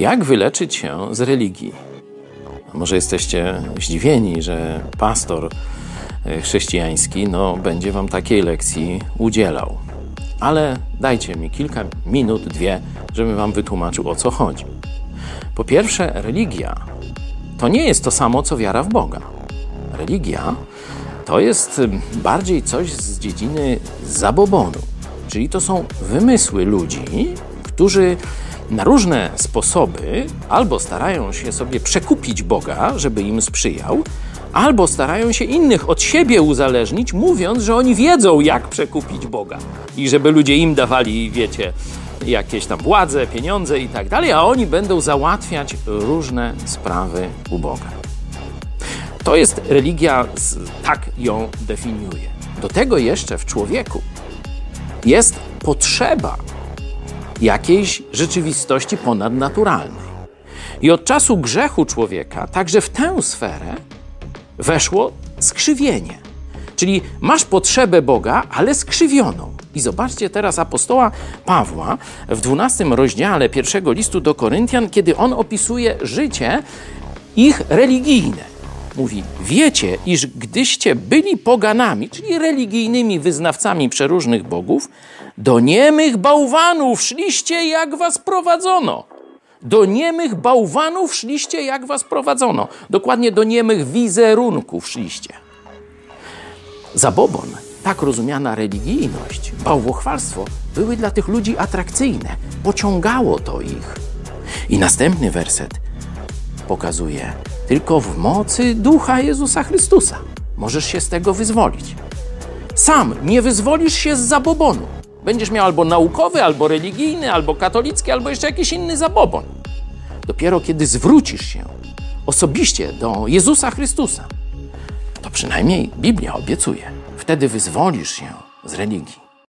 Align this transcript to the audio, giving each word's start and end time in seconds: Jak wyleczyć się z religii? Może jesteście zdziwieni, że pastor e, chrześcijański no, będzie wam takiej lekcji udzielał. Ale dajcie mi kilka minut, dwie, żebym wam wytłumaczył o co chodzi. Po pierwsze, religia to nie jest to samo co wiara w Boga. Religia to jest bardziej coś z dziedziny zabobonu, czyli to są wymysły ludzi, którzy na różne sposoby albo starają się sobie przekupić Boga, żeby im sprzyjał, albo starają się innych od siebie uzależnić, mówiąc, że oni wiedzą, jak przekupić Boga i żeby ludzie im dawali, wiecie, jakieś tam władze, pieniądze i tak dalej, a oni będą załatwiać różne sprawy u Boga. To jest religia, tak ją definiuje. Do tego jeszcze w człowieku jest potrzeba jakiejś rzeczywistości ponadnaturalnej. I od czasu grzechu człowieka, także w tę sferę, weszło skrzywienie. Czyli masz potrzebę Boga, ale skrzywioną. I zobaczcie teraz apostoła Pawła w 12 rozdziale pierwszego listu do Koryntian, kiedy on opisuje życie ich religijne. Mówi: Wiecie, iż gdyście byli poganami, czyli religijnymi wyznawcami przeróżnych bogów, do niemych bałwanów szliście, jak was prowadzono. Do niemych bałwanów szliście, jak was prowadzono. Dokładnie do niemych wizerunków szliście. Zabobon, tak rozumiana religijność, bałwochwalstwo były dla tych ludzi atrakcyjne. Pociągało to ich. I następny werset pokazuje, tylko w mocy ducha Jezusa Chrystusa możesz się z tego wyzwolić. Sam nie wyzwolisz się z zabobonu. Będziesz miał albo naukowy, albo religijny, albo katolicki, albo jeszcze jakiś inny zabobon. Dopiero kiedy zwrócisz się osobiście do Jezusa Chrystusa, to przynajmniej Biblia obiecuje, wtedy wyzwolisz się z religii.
Jak 0.00 0.24
wyleczyć 0.24 0.74
się 0.74 1.14
z 1.14 1.20
religii? 1.20 1.72
Może 2.74 2.94
jesteście 2.94 3.62
zdziwieni, 3.80 4.42
że 4.42 4.80
pastor 4.98 5.50
e, 6.26 6.40
chrześcijański 6.40 7.28
no, 7.28 7.56
będzie 7.56 7.92
wam 7.92 8.08
takiej 8.08 8.42
lekcji 8.42 9.00
udzielał. 9.18 9.78
Ale 10.40 10.76
dajcie 11.00 11.34
mi 11.34 11.50
kilka 11.50 11.84
minut, 12.06 12.42
dwie, 12.42 12.80
żebym 13.14 13.36
wam 13.36 13.52
wytłumaczył 13.52 14.08
o 14.08 14.14
co 14.14 14.30
chodzi. 14.30 14.64
Po 15.54 15.64
pierwsze, 15.64 16.12
religia 16.14 16.74
to 17.58 17.68
nie 17.68 17.86
jest 17.86 18.04
to 18.04 18.10
samo 18.10 18.42
co 18.42 18.56
wiara 18.56 18.82
w 18.82 18.88
Boga. 18.88 19.20
Religia 19.92 20.54
to 21.24 21.40
jest 21.40 21.80
bardziej 22.14 22.62
coś 22.62 22.92
z 22.92 23.18
dziedziny 23.18 23.78
zabobonu, 24.04 24.78
czyli 25.28 25.48
to 25.48 25.60
są 25.60 25.84
wymysły 26.02 26.64
ludzi, 26.64 27.04
którzy 27.62 28.16
na 28.70 28.84
różne 28.84 29.30
sposoby 29.36 30.26
albo 30.48 30.80
starają 30.80 31.32
się 31.32 31.52
sobie 31.52 31.80
przekupić 31.80 32.42
Boga, 32.42 32.98
żeby 32.98 33.22
im 33.22 33.42
sprzyjał, 33.42 34.04
albo 34.52 34.86
starają 34.86 35.32
się 35.32 35.44
innych 35.44 35.88
od 35.88 36.02
siebie 36.02 36.42
uzależnić, 36.42 37.12
mówiąc, 37.12 37.62
że 37.62 37.76
oni 37.76 37.94
wiedzą, 37.94 38.40
jak 38.40 38.68
przekupić 38.68 39.26
Boga 39.26 39.58
i 39.96 40.08
żeby 40.08 40.30
ludzie 40.30 40.56
im 40.56 40.74
dawali, 40.74 41.30
wiecie, 41.30 41.72
jakieś 42.26 42.66
tam 42.66 42.78
władze, 42.78 43.26
pieniądze 43.26 43.78
i 43.78 43.88
tak 43.88 44.08
dalej, 44.08 44.32
a 44.32 44.42
oni 44.42 44.66
będą 44.66 45.00
załatwiać 45.00 45.76
różne 45.86 46.54
sprawy 46.64 47.28
u 47.50 47.58
Boga. 47.58 47.90
To 49.24 49.36
jest 49.36 49.60
religia, 49.68 50.26
tak 50.82 51.10
ją 51.18 51.48
definiuje. 51.60 52.30
Do 52.62 52.68
tego 52.68 52.98
jeszcze 52.98 53.38
w 53.38 53.44
człowieku 53.44 54.02
jest 55.04 55.40
potrzeba 55.60 56.36
jakiejś 57.40 58.02
rzeczywistości 58.12 58.96
ponadnaturalnej. 58.96 60.10
I 60.82 60.90
od 60.90 61.04
czasu 61.04 61.36
grzechu 61.36 61.84
człowieka, 61.84 62.46
także 62.46 62.80
w 62.80 62.88
tę 62.88 63.22
sferę, 63.22 63.74
weszło 64.58 65.12
skrzywienie. 65.38 66.18
Czyli 66.76 67.02
masz 67.20 67.44
potrzebę 67.44 68.02
Boga, 68.02 68.42
ale 68.50 68.74
skrzywioną. 68.74 69.52
I 69.74 69.80
zobaczcie 69.80 70.30
teraz 70.30 70.58
apostoła 70.58 71.10
Pawła 71.44 71.98
w 72.28 72.40
12 72.40 72.84
rozdziale 72.84 73.48
pierwszego 73.48 73.92
listu 73.92 74.20
do 74.20 74.34
Koryntian, 74.34 74.90
kiedy 74.90 75.16
on 75.16 75.32
opisuje 75.32 75.96
życie 76.02 76.62
ich 77.36 77.62
religijne. 77.68 78.49
Mówi: 78.96 79.22
Wiecie, 79.40 79.98
iż 80.06 80.26
gdyście 80.26 80.94
byli 80.94 81.36
poganami, 81.36 82.10
czyli 82.10 82.38
religijnymi 82.38 83.20
wyznawcami 83.20 83.88
przeróżnych 83.88 84.42
bogów, 84.42 84.88
do 85.38 85.60
niemych 85.60 86.16
bałwanów 86.16 87.02
szliście, 87.02 87.68
jak 87.68 87.96
was 87.96 88.18
prowadzono. 88.18 89.04
Do 89.62 89.84
niemych 89.84 90.34
bałwanów 90.34 91.14
szliście, 91.14 91.62
jak 91.62 91.86
was 91.86 92.04
prowadzono. 92.04 92.68
Dokładnie 92.90 93.32
do 93.32 93.44
niemych 93.44 93.90
wizerunków 93.90 94.88
szliście. 94.88 95.34
Zabobon, 96.94 97.56
tak 97.82 98.02
rozumiana 98.02 98.54
religijność, 98.54 99.52
bałwochwalstwo 99.64 100.44
były 100.74 100.96
dla 100.96 101.10
tych 101.10 101.28
ludzi 101.28 101.58
atrakcyjne. 101.58 102.36
Pociągało 102.62 103.38
to 103.38 103.60
ich. 103.60 103.96
I 104.68 104.78
następny 104.78 105.30
werset 105.30 105.74
pokazuje, 106.68 107.32
tylko 107.70 108.00
w 108.00 108.18
mocy 108.18 108.74
ducha 108.74 109.20
Jezusa 109.20 109.62
Chrystusa 109.62 110.18
możesz 110.56 110.84
się 110.84 111.00
z 111.00 111.08
tego 111.08 111.34
wyzwolić. 111.34 111.94
Sam 112.74 113.14
nie 113.24 113.42
wyzwolisz 113.42 113.94
się 113.94 114.16
z 114.16 114.20
zabobonu. 114.20 114.86
Będziesz 115.24 115.50
miał 115.50 115.64
albo 115.64 115.84
naukowy, 115.84 116.44
albo 116.44 116.68
religijny, 116.68 117.32
albo 117.32 117.54
katolicki, 117.54 118.10
albo 118.10 118.30
jeszcze 118.30 118.46
jakiś 118.46 118.72
inny 118.72 118.96
zabobon. 118.96 119.44
Dopiero 120.26 120.60
kiedy 120.60 120.86
zwrócisz 120.86 121.46
się 121.46 121.64
osobiście 122.26 122.92
do 122.92 123.24
Jezusa 123.26 123.70
Chrystusa, 123.70 124.24
to 125.22 125.30
przynajmniej 125.30 125.90
Biblia 125.98 126.34
obiecuje, 126.34 126.90
wtedy 127.16 127.48
wyzwolisz 127.48 128.10
się 128.10 128.32
z 128.64 128.74
religii. 128.74 129.29